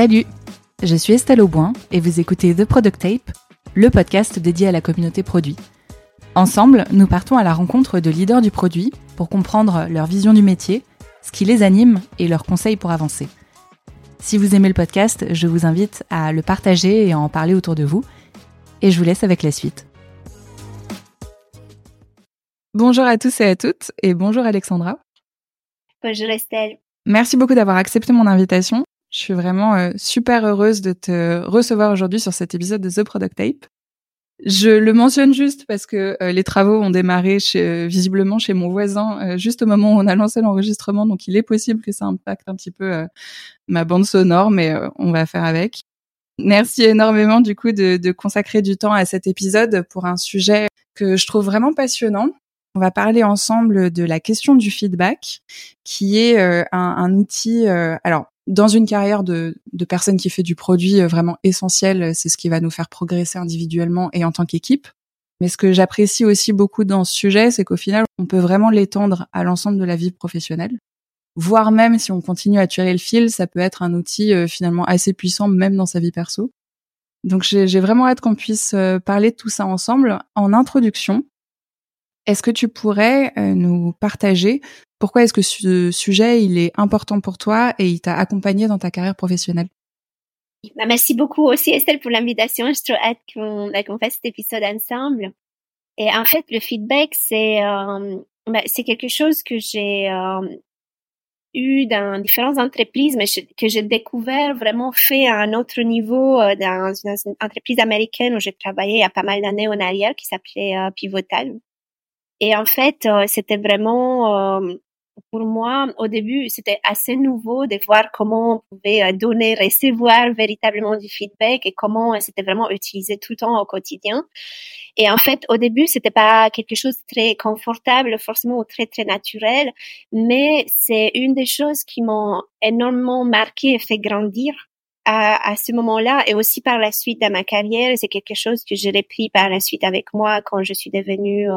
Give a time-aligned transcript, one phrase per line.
[0.00, 0.26] Salut,
[0.80, 3.32] je suis Estelle Auboin et vous écoutez The Product Tape,
[3.74, 5.56] le podcast dédié à la communauté produit.
[6.36, 10.40] Ensemble, nous partons à la rencontre de leaders du produit pour comprendre leur vision du
[10.40, 10.84] métier,
[11.20, 13.26] ce qui les anime et leurs conseils pour avancer.
[14.20, 17.54] Si vous aimez le podcast, je vous invite à le partager et à en parler
[17.54, 18.04] autour de vous.
[18.82, 19.84] Et je vous laisse avec la suite.
[22.72, 25.00] Bonjour à tous et à toutes et bonjour Alexandra.
[26.04, 26.78] Bonjour Estelle.
[27.04, 28.84] Merci beaucoup d'avoir accepté mon invitation.
[29.10, 33.04] Je suis vraiment euh, super heureuse de te recevoir aujourd'hui sur cet épisode de The
[33.04, 33.66] Product Tape.
[34.44, 38.52] Je le mentionne juste parce que euh, les travaux ont démarré chez, euh, visiblement chez
[38.52, 41.90] mon voisin juste au moment où on a lancé l'enregistrement, donc il est possible que
[41.90, 43.06] ça impacte un petit peu
[43.66, 45.82] ma bande sonore, mais on va faire avec.
[46.38, 50.68] Merci énormément du coup de, de consacrer du temps à cet épisode pour un sujet
[50.94, 52.28] que je trouve vraiment passionnant.
[52.76, 55.40] On va parler ensemble de la question du feedback,
[55.82, 57.66] qui est un, un, outil.
[57.66, 62.30] alors, dans une carrière de, de personne qui fait du produit euh, vraiment essentiel, c'est
[62.30, 64.88] ce qui va nous faire progresser individuellement et en tant qu'équipe.
[65.40, 68.70] Mais ce que j'apprécie aussi beaucoup dans ce sujet, c'est qu'au final, on peut vraiment
[68.70, 70.78] l'étendre à l'ensemble de la vie professionnelle.
[71.36, 74.48] Voire même si on continue à tirer le fil, ça peut être un outil euh,
[74.48, 76.50] finalement assez puissant même dans sa vie perso.
[77.24, 80.18] Donc j'ai vraiment hâte qu'on puisse euh, parler de tout ça ensemble.
[80.34, 81.24] En introduction,
[82.26, 84.60] est-ce que tu pourrais nous partager
[84.98, 88.78] pourquoi est-ce que ce sujet, il est important pour toi et il t'a accompagné dans
[88.78, 89.68] ta carrière professionnelle?
[90.76, 92.66] Bah, Merci beaucoup aussi Estelle pour l'invitation.
[92.68, 95.32] Je suis hâte bah, qu'on fasse cet épisode ensemble.
[95.98, 97.60] Et en fait, le feedback, c'est
[98.46, 100.40] bah, c'est quelque chose que j'ai euh,
[101.54, 103.26] eu dans différentes entreprises, mais
[103.56, 108.40] que j'ai découvert vraiment fait à un autre niveau euh, dans, une, entreprise américaine où
[108.40, 111.52] j'ai travaillé il y a pas mal d'années en arrière qui s'appelait Pivotal.
[112.40, 114.60] Et en fait, c'était vraiment
[115.30, 120.32] pour moi, au début, c'était assez nouveau de voir comment on pouvait euh, donner, recevoir
[120.32, 124.24] véritablement du feedback et comment euh, c'était vraiment utilisé tout le temps au quotidien.
[124.96, 128.86] Et en fait, au début, c'était pas quelque chose de très confortable, forcément, ou très,
[128.86, 129.70] très naturel,
[130.12, 134.54] mais c'est une des choses qui m'ont énormément marqué et fait grandir
[135.10, 137.96] à, ce moment-là et aussi par la suite dans ma carrière.
[137.96, 141.50] C'est quelque chose que j'ai repris par la suite avec moi quand je suis devenue
[141.50, 141.54] euh,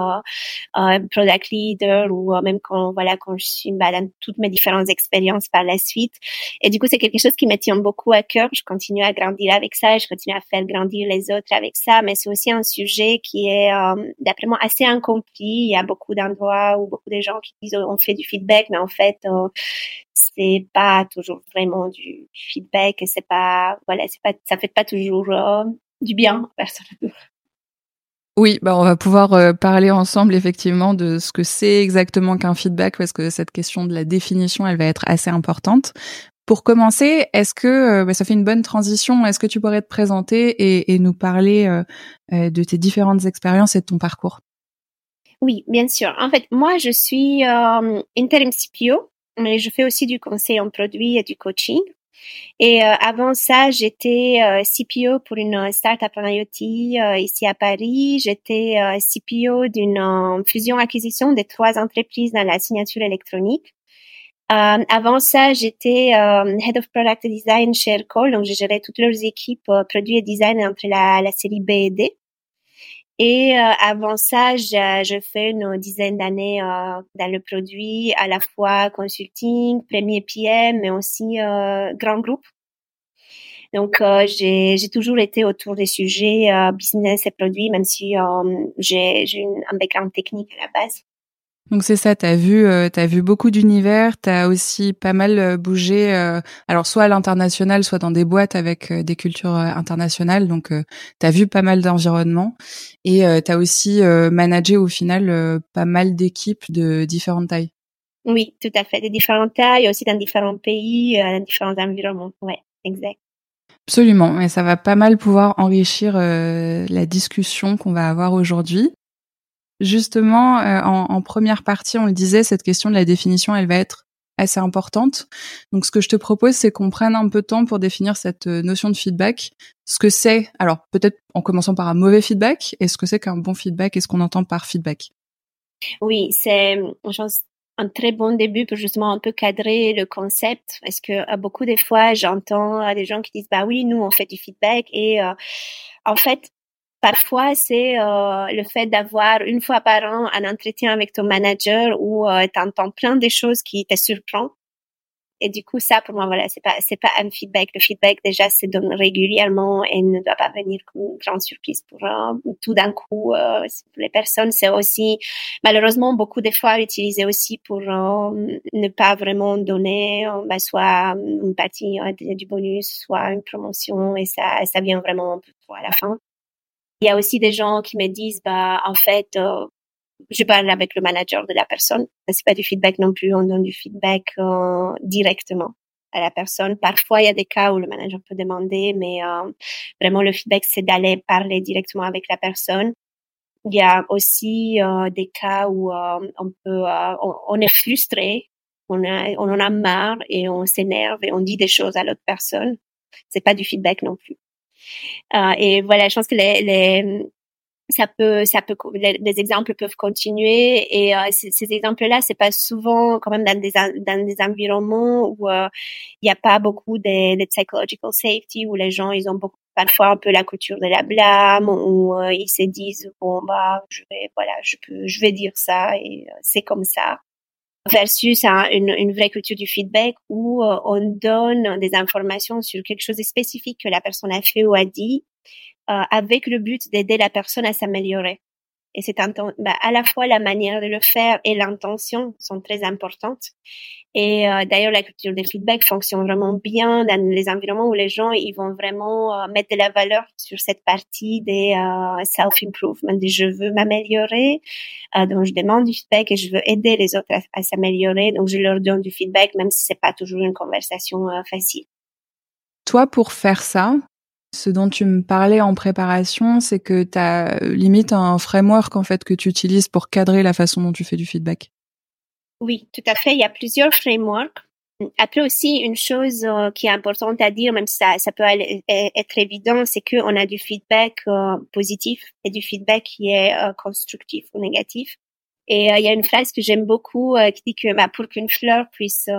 [0.78, 4.50] euh, product leader ou euh, même quand voilà quand je suis bah, dans toutes mes
[4.50, 6.14] différentes expériences par la suite.
[6.62, 8.48] Et du coup, c'est quelque chose qui me tient beaucoup à cœur.
[8.54, 12.02] Je continue à grandir avec ça, je continue à faire grandir les autres avec ça,
[12.02, 13.72] mais c'est aussi un sujet qui est
[14.20, 15.26] d'après moi assez incompris.
[15.40, 18.68] Il y a beaucoup d'endroits où beaucoup de gens qui disent on fait du feedback,
[18.70, 19.50] mais en fait euh,
[20.36, 23.41] c'est pas toujours vraiment du, feedback et c'est pas
[23.88, 25.64] voilà c'est pas ça fait pas toujours euh,
[26.02, 26.50] du bien.
[28.38, 32.56] Oui, bah on va pouvoir euh, parler ensemble effectivement de ce que c'est exactement qu'un
[32.56, 35.94] feedback parce que cette question de la définition, elle va être assez importante.
[36.46, 39.26] Pour commencer, est-ce que euh, bah, ça fait une bonne transition?
[39.26, 41.84] Est-ce que tu pourrais te présenter et, et nous parler
[42.32, 44.40] de tes différentes expériences et de ton parcours?
[45.42, 46.16] Oui, bien sûr.
[46.18, 51.18] En fait, moi, je suis interim CPO mais je fais aussi du conseil en produit
[51.18, 51.82] et du coaching.
[52.60, 57.54] Et euh, avant ça, j'étais euh, CPO pour une startup en IoT euh, ici à
[57.54, 58.20] Paris.
[58.24, 63.74] J'étais CPO d'une fusion-acquisition de trois entreprises dans la signature électronique.
[64.50, 69.72] avant ça, j'étais Head of Product Design chez Aircall, donc je gérais toutes leurs équipes
[69.90, 72.18] produits et design entre la, la série B et D.
[73.24, 78.40] Et euh, avant ça, j'ai fait une dizaine d'années euh, dans le produit, à la
[78.40, 82.44] fois consulting, premier PM, mais aussi euh, grand groupe.
[83.76, 88.16] Donc, euh, j'ai toujours été autour des sujets business et produits, même si
[88.80, 91.04] j'ai un background technique à la base.
[91.72, 95.14] Donc c'est ça, tu as vu euh, as vu beaucoup d'univers, tu as aussi pas
[95.14, 99.56] mal euh, bougé euh, alors soit à l'international, soit dans des boîtes avec des cultures
[99.56, 100.50] internationales.
[100.50, 102.58] Donc tu as vu pas mal d'environnements
[103.06, 107.72] et tu as aussi managé au final pas mal d'équipes de différentes tailles.
[108.26, 112.34] Oui, tout à fait, de différentes tailles, aussi dans différents pays, dans différents environnements.
[112.42, 113.18] Ouais, exact.
[113.88, 118.92] Absolument, et ça va pas mal pouvoir enrichir la discussion qu'on va avoir aujourd'hui.
[119.82, 123.68] Justement, euh, en, en, première partie, on le disait, cette question de la définition, elle
[123.68, 124.06] va être
[124.38, 125.28] assez importante.
[125.72, 128.16] Donc, ce que je te propose, c'est qu'on prenne un peu de temps pour définir
[128.16, 129.52] cette euh, notion de feedback.
[129.86, 133.20] Ce que c'est, alors peut-être en commençant par un mauvais feedback, et ce que c'est
[133.20, 135.10] qu'un bon feedback, et ce qu'on entend par feedback.
[136.00, 136.80] Oui, c'est
[137.78, 140.80] un très bon début pour justement un peu cadrer le concept.
[140.84, 144.12] Parce que à beaucoup des fois, j'entends des gens qui disent, bah oui, nous, on
[144.12, 145.34] fait du feedback, et euh,
[146.06, 146.52] en fait,
[147.02, 152.00] Parfois, c'est euh, le fait d'avoir une fois par an un entretien avec ton manager
[152.00, 154.50] où euh, tu entends plein de choses qui te surprennent.
[155.42, 157.70] et du coup, ça, pour moi, voilà, c'est pas, c'est pas un feedback.
[157.76, 161.84] Le feedback, déjà, se donne régulièrement et ne doit pas venir comme une grande surprise
[161.90, 163.34] pour euh, tout d'un coup.
[163.34, 163.66] Euh,
[163.98, 165.18] les personnes, c'est aussi,
[165.64, 171.56] malheureusement, beaucoup des fois utilisé aussi pour euh, ne pas vraiment donner, bah, soit une
[171.56, 176.20] partie du bonus, soit une promotion, et ça, ça vient vraiment à la fin.
[177.02, 179.38] Il y a aussi des gens qui me disent, bah, en fait,
[180.30, 182.08] je parle avec le manager de la personne.
[182.30, 185.72] C'est pas du feedback non plus, on donne du feedback euh, directement
[186.12, 186.78] à la personne.
[186.78, 189.52] Parfois, il y a des cas où le manager peut demander, mais euh,
[190.00, 192.94] vraiment le feedback, c'est d'aller parler directement avec la personne.
[193.66, 196.84] Il y a aussi euh, des cas où on peut,
[197.48, 198.50] on, est frustré,
[198.90, 202.04] on, a, on en a marre et on s'énerve et on dit des choses à
[202.04, 202.78] l'autre personne.
[203.30, 204.38] C'est pas du feedback non plus.
[205.34, 207.26] Et voilà, je pense que les, les,
[207.92, 210.88] ça peut, ça peut, les, exemples peuvent continuer.
[210.90, 215.50] Et euh, ces, exemples-là, c'est pas souvent quand même dans des dans des environnements où
[215.50, 215.68] euh,
[216.22, 219.58] il n'y a pas beaucoup de, de, psychological safety où les gens ils ont beaucoup
[219.76, 223.84] parfois un peu la culture de la blâme où euh, ils se disent bon bah
[223.90, 227.20] je vais voilà je peux je vais dire ça et c'est comme ça
[227.90, 233.18] versus une, une, vraie culture du feedback où on donne des informations sur quelque chose
[233.18, 235.24] de spécifique que la personne a fait ou a dit
[235.90, 238.40] euh, avec le but d'aider la personne à s'améliorer.
[238.94, 242.84] Et c'est bah, à la fois la manière de le faire et l'intention sont très
[242.84, 243.52] importantes.
[244.14, 248.10] Et euh, d'ailleurs, la culture des feedback fonctionne vraiment bien dans les environnements où les
[248.10, 251.74] gens ils vont vraiment euh, mettre de la valeur sur cette partie des
[252.26, 254.60] self-improvement, des je veux m'améliorer,
[255.16, 258.50] donc je demande du feedback et je veux aider les autres à, à s'améliorer, donc
[258.50, 261.86] je leur donne du feedback même si c'est pas toujours une conversation facile.
[262.86, 263.96] Toi, pour faire ça,
[264.54, 268.96] ce dont tu me parlais en préparation, c'est que tu as euh, limite un framework
[268.96, 271.72] en fait que tu utilises pour cadrer la façon dont tu fais du feedback.
[272.60, 273.32] Oui, tout à fait.
[273.32, 274.60] Il y a plusieurs frameworks.
[275.18, 278.44] Après aussi, une chose euh, qui est importante à dire, même si ça, ça peut
[278.44, 283.56] aller, être évident, c'est qu'on a du feedback euh, positif et du feedback qui est
[283.82, 285.16] constructif ou négatif.
[285.68, 288.50] Et il y a une phrase que j'aime beaucoup qui dit que bah, pour qu'une
[288.50, 289.30] fleur puisse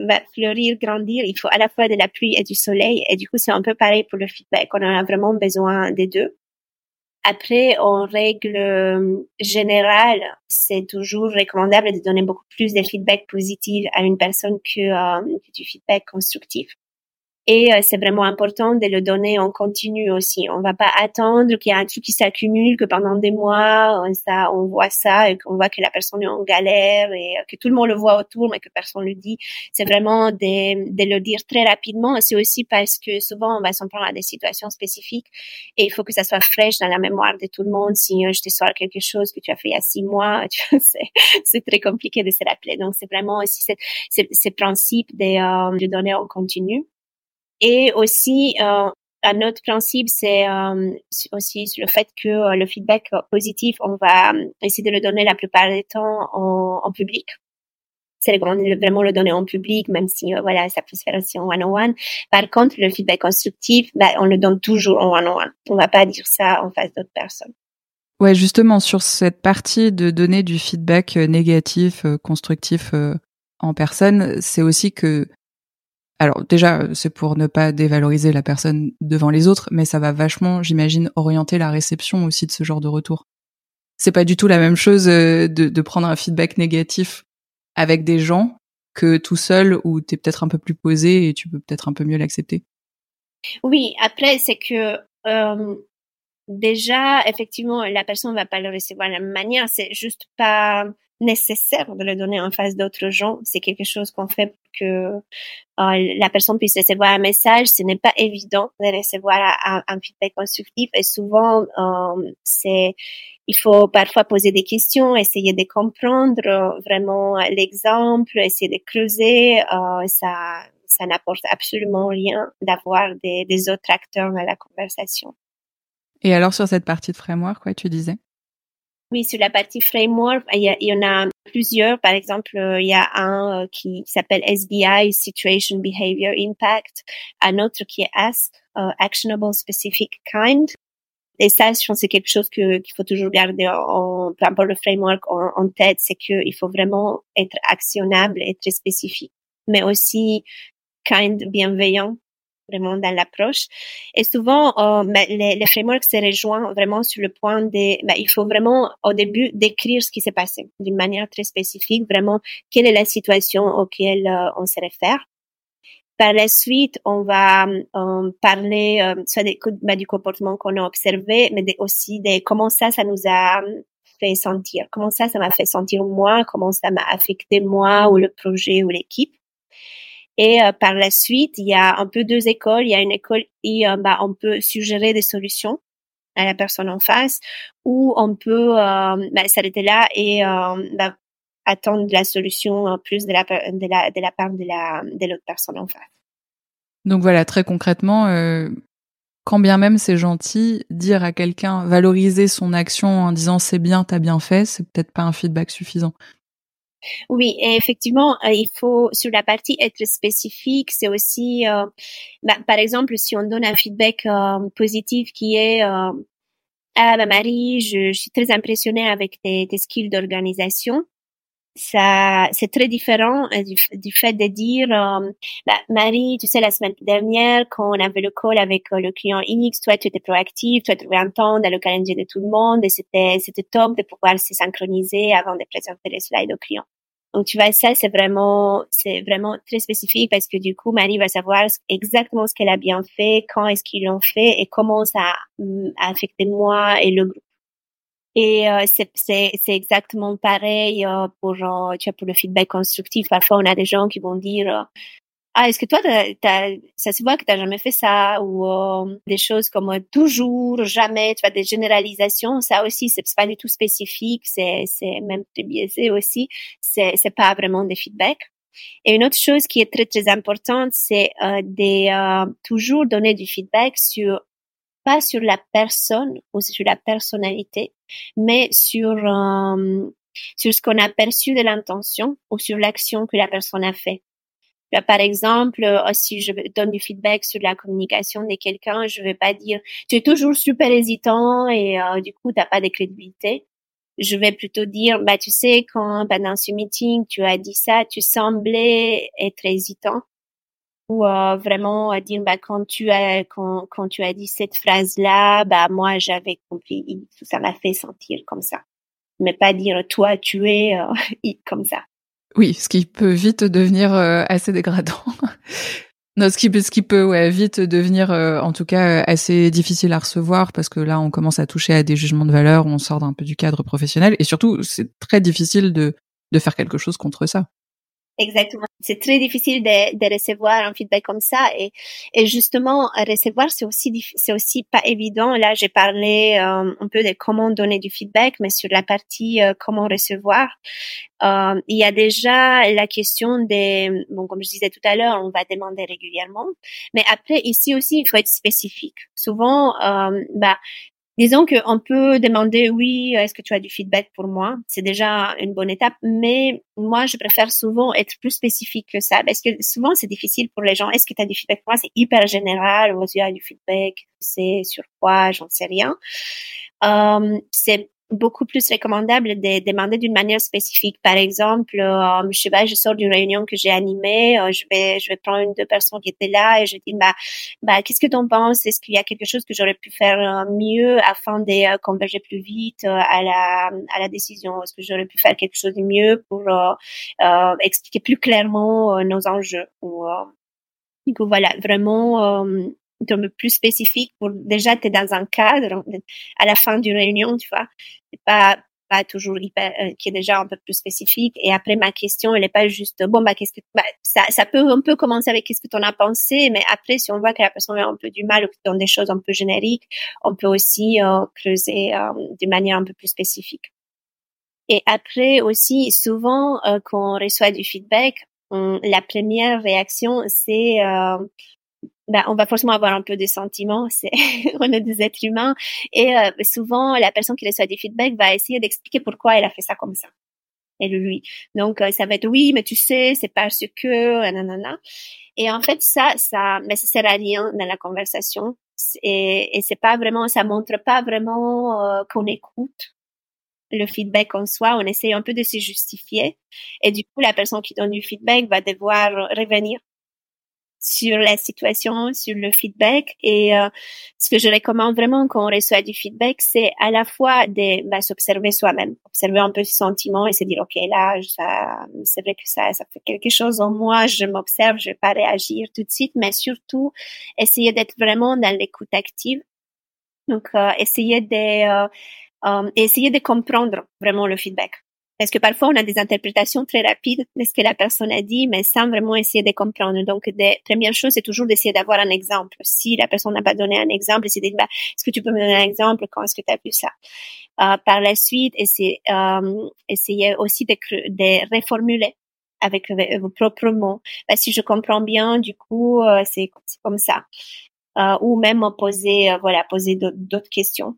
[0.00, 3.04] bah, fleurir, grandir, il faut à la fois de la pluie et du soleil.
[3.08, 4.68] Et du coup, c'est un peu pareil pour le feedback.
[4.74, 6.36] On a vraiment besoin des deux.
[7.24, 13.86] Après, en règle euh, générale, c'est toujours recommandable de donner beaucoup plus de feedback positif
[13.92, 16.68] à une personne que, euh, que du feedback constructif.
[17.50, 20.48] Et euh, c'est vraiment important de le donner en continu aussi.
[20.50, 24.02] On va pas attendre qu'il y ait un truc qui s'accumule, que pendant des mois,
[24.04, 27.38] on, ça, on voit ça et qu'on voit que la personne est en galère et
[27.38, 29.38] euh, que tout le monde le voit autour, mais que personne le dit.
[29.72, 32.20] C'est vraiment de, de le dire très rapidement.
[32.20, 35.28] C'est aussi parce que souvent, on va s'en prendre à des situations spécifiques
[35.78, 37.96] et il faut que ça soit fraîche dans la mémoire de tout le monde.
[37.96, 40.02] Si euh, je te sors quelque chose que tu as fait il y a six
[40.02, 40.44] mois,
[41.44, 42.76] c'est très compliqué de se rappeler.
[42.76, 43.64] Donc, c'est vraiment aussi
[44.10, 46.84] ce principe de, de donner en continu.
[47.60, 48.90] Et aussi, euh,
[49.22, 50.92] un autre principe, c'est euh,
[51.32, 54.32] aussi le fait que euh, le feedback positif, on va
[54.62, 57.26] essayer de le donner la plupart du temps en, public.
[58.20, 61.46] C'est vraiment le donner en public, même si voilà, ça peut se faire aussi en
[61.46, 61.94] one-on-one.
[62.30, 65.52] Par contre, le feedback constructif, bah, on le donne toujours en one-on-one.
[65.70, 67.52] On va pas dire ça en face d'autres personnes.
[68.20, 72.92] Ouais, justement, sur cette partie de donner du feedback négatif, constructif
[73.60, 75.28] en personne, c'est aussi que
[76.18, 80.12] alors déjà, c'est pour ne pas dévaloriser la personne devant les autres, mais ça va
[80.12, 83.26] vachement, j'imagine, orienter la réception aussi de ce genre de retour.
[83.96, 87.24] C'est pas du tout la même chose euh, de, de prendre un feedback négatif
[87.76, 88.58] avec des gens
[88.94, 91.92] que tout seul où t'es peut-être un peu plus posé et tu peux peut-être un
[91.92, 92.64] peu mieux l'accepter.
[93.62, 95.76] Oui, après c'est que euh,
[96.48, 100.84] déjà effectivement la personne va pas le recevoir de la même manière, c'est juste pas
[101.20, 103.38] nécessaire de le donner en face d'autres gens.
[103.44, 105.20] C'est quelque chose qu'on fait pour que euh,
[106.18, 107.68] la personne puisse recevoir un message.
[107.68, 112.94] Ce n'est pas évident de recevoir un, feedback constructif et souvent euh, c'est
[113.50, 119.60] il faut parfois poser des questions, essayer de comprendre euh, vraiment l'exemple, essayer de creuser.
[119.60, 125.34] Euh, ça ça n'apporte absolument rien d'avoir des autres acteurs dans la conversation.
[126.22, 128.16] Et alors sur cette partie de framework, quoi, tu disais?
[129.10, 131.98] Oui, sur la partie framework, il y, en a plusieurs.
[132.00, 137.04] Par exemple, euh, il y a un euh, qui s'appelle SBI, Situation Behavior Impact,
[137.40, 140.68] un autre qui est ASK, uh, Actionable Specific Kind.
[141.38, 144.74] Et ça, je pense c'est quelque chose qu'il faut toujours garder en, peu importe le
[144.74, 149.32] framework en, en tête, c'est qu'il faut vraiment être actionnable et très spécifique,
[149.68, 150.44] mais aussi
[151.04, 152.18] kind, bienveillant
[152.68, 153.66] vraiment dans l'approche.
[154.14, 158.14] Et souvent, euh, ben, les, les, frameworks se rejoignent vraiment sur le point de, ben,
[158.16, 162.40] il faut vraiment au début décrire ce qui s'est passé d'une manière très spécifique, vraiment
[162.70, 165.26] quelle est la situation auquel euh, on se réfère.
[166.18, 170.82] Par la suite, on va euh, parler euh, soit des, ben, du comportement qu'on a
[170.82, 173.62] observé, mais aussi de comment ça, ça nous a
[174.18, 178.16] fait sentir, comment ça, ça m'a fait sentir moi, comment ça m'a affecté moi ou
[178.16, 179.32] le projet ou l'équipe.
[180.38, 182.84] Et euh, par la suite, il y a un peu deux écoles.
[182.84, 185.80] Il y a une école où euh, bah, on peut suggérer des solutions
[186.36, 187.40] à la personne en face,
[187.84, 190.42] ou on peut euh, bah, s'arrêter là et
[190.96, 191.16] bah,
[191.66, 196.00] attendre la solution plus de la, part de la de l'autre personne en face.
[197.04, 198.28] Donc voilà, très concrètement,
[199.42, 204.04] quand bien même c'est gentil, dire à quelqu'un, valoriser son action en disant c'est bien,
[204.04, 206.12] t'as bien fait, c'est peut-être pas un feedback suffisant.
[207.28, 211.86] Oui, effectivement, euh, il faut sur la partie être spécifique, c'est aussi, euh,
[212.42, 215.82] bah, par exemple, si on donne un feedback euh, positif qui est
[217.00, 221.04] ah bah Marie, je, suis très impressionnée avec tes skills d'organisation.
[221.78, 224.88] Ça, c'est très différent du, du, fait de dire,
[225.66, 229.40] bah, Marie, tu sais, la semaine dernière, quand on avait le call avec le client
[229.46, 232.40] X, toi, tu étais proactive, tu as trouvé un temps dans le calendrier de tout
[232.40, 236.52] le monde et c'était, c'était top de pouvoir se synchroniser avant de présenter les slides
[236.52, 236.84] au client.
[237.34, 241.18] Donc tu vois ça c'est vraiment c'est vraiment très spécifique parce que du coup Marie
[241.18, 245.04] va savoir exactement ce qu'elle a bien fait, quand est-ce qu'ils l'ont fait et comment
[245.04, 247.42] ça a affecté moi et le groupe.
[248.40, 253.28] Et euh, c'est exactement pareil euh, pour euh, tu vois pour le feedback constructif.
[253.28, 254.86] Parfois on a des gens qui vont dire
[255.54, 255.98] ah est-ce que toi
[256.96, 258.40] ça se voit que t'as jamais fait ça?
[258.40, 262.60] Ou euh, des choses comme euh, toujours jamais tu vois des généralisations.
[262.60, 264.42] Ça aussi c'est pas du tout spécifique.
[264.44, 264.84] C'est
[265.22, 266.48] même biaisé aussi.
[266.80, 268.52] C'est pas vraiment des feedbacks.
[269.04, 273.34] Et une autre chose qui est très très importante c'est euh, de euh, toujours donner
[273.34, 274.40] du feedback sur
[275.08, 277.94] pas sur la personne ou sur la personnalité
[278.36, 279.14] mais sur
[280.56, 284.22] sur ce qu'on a perçu de l'intention ou sur l'action que la personne a fait
[285.06, 289.34] par exemple, euh, si je donne du feedback sur la communication de quelqu'un, je vais
[289.34, 293.66] pas dire tu es toujours super hésitant et euh, du coup t'as pas de crédibilité.
[294.18, 298.04] Je vais plutôt dire bah tu sais quand pendant ce meeting tu as dit ça,
[298.10, 300.22] tu semblais être hésitant
[301.08, 305.16] ou euh, vraiment dire bah quand tu as quand, quand tu as dit cette phrase
[305.18, 308.82] là bah moi j'avais compris ça m'a fait sentir comme ça
[309.40, 310.98] mais pas dire toi tu es
[311.66, 312.02] comme ça
[312.56, 315.22] oui, ce qui peut vite devenir euh, assez dégradant.
[316.36, 320.12] non, ce qui, ce qui peut ouais, vite devenir, euh, en tout cas, assez difficile
[320.12, 322.98] à recevoir parce que là, on commence à toucher à des jugements de valeur, on
[322.98, 326.16] sort d'un peu du cadre professionnel et surtout, c'est très difficile de,
[326.52, 327.68] de faire quelque chose contre ça.
[328.40, 328.86] Exactement.
[329.00, 331.90] C'est très difficile de, de, recevoir un feedback comme ça et,
[332.34, 335.56] et justement recevoir c'est aussi c'est aussi pas évident.
[335.56, 339.60] Là j'ai parlé euh, un peu de comment donner du feedback, mais sur la partie
[339.60, 340.68] euh, comment recevoir,
[341.42, 345.42] euh, il y a déjà la question des bon comme je disais tout à l'heure,
[345.44, 346.66] on va demander régulièrement,
[347.14, 349.18] mais après ici aussi il faut être spécifique.
[349.34, 349.94] Souvent
[350.54, 350.78] bah
[351.38, 354.76] Disons qu'on peut demander, oui, est-ce que tu as du feedback pour moi?
[354.88, 359.42] C'est déjà une bonne étape, mais moi, je préfère souvent être plus spécifique que ça,
[359.46, 361.10] parce que souvent, c'est difficile pour les gens.
[361.10, 362.00] Est-ce que tu as du feedback pour moi?
[362.02, 366.16] C'est hyper général, vous avez du feedback, c'est sur quoi, j'en sais rien.
[367.04, 367.58] Euh,
[368.30, 371.16] beaucoup plus recommandable de demander d'une manière spécifique.
[371.22, 374.84] Par exemple, euh, je sais pas, je sors d'une réunion que j'ai animée, euh, je
[374.90, 377.32] vais je vais prendre une deux personnes qui étaient là et je dis bah
[377.82, 378.84] bah qu'est-ce que tu en penses?
[378.86, 381.98] Est-ce qu'il y a quelque chose que j'aurais pu faire euh, mieux afin de euh,
[382.02, 384.82] converger plus vite à la à la décision?
[384.82, 386.62] Est-ce que j'aurais pu faire quelque chose de mieux pour
[387.80, 389.86] expliquer plus clairement nos enjeux?
[390.02, 390.24] Ou
[391.26, 392.64] du coup voilà vraiment
[393.26, 396.04] peu plus spécifique pour déjà tu es dans un cadre
[396.58, 397.86] à la fin d'une réunion tu vois.
[398.32, 401.96] C'est pas pas toujours hyper euh, qui est déjà un peu plus spécifique et après
[401.96, 405.00] ma question elle est pas juste bon bah qu'est-ce que bah, ça ça peut un
[405.00, 407.62] peu commencer avec qu'est-ce que tu en as pensé mais après si on voit que
[407.62, 410.08] la personne a un peu du mal ou dans des choses un peu génériques
[410.44, 413.92] on peut aussi euh, creuser euh, d'une manière un peu plus spécifique.
[414.88, 420.98] Et après aussi souvent euh, quand on reçoit du feedback la première réaction c'est
[422.28, 424.30] ben, on va forcément avoir un peu de sentiments, c'est
[424.80, 425.74] on est des êtres humains
[426.12, 429.70] et euh, souvent la personne qui reçoit des feedbacks va essayer d'expliquer pourquoi elle a
[429.70, 430.28] fait ça comme ça.
[431.00, 431.42] Et lui.
[431.74, 434.98] Donc euh, ça va être oui, mais tu sais, c'est parce que nanana.
[435.56, 438.76] Et en fait ça ça mais ça sert à rien dans la conversation
[439.22, 443.14] et, et c'est pas vraiment ça montre pas vraiment euh, qu'on écoute
[443.90, 446.58] le feedback en soi, on essaye un peu de se justifier
[447.02, 449.98] et du coup la personne qui donne du feedback va devoir revenir
[451.08, 453.36] sur la situation, sur le feedback.
[453.42, 453.88] Et euh,
[454.38, 458.08] ce que je recommande vraiment quand on reçoit du feedback, c'est à la fois de
[458.08, 461.34] bah, s'observer soi-même, observer un peu ses sentiments et se dire ok là,
[462.24, 465.32] c'est vrai que ça, ça fait quelque chose en moi, je m'observe, je vais pas
[465.32, 467.12] réagir tout de suite, mais surtout
[467.58, 469.60] essayer d'être vraiment dans l'écoute active.
[470.48, 472.08] Donc euh, essayer de euh,
[472.64, 475.04] euh, essayer de comprendre vraiment le feedback.
[475.38, 478.42] Parce que parfois, on a des interprétations très rapides de ce que la personne a
[478.42, 480.22] dit, mais sans vraiment essayer de comprendre.
[480.24, 482.76] Donc, des premières choses, c'est toujours d'essayer d'avoir un exemple.
[482.82, 485.42] Si la personne n'a pas donné un exemple, c'est de dire, bah, est-ce que tu
[485.42, 486.26] peux me donner un exemple?
[486.30, 487.10] Quand est-ce que tu as vu ça?
[487.80, 489.88] Euh, par la suite, essayer, euh,
[490.58, 490.96] aussi de,
[491.28, 492.34] de reformuler
[492.80, 494.20] avec vos propres mots.
[494.48, 496.70] Bah, si je comprends bien, du coup, euh, c'est
[497.02, 497.44] comme ça.
[498.18, 501.16] Euh, ou même poser, euh, voilà, poser d'autres questions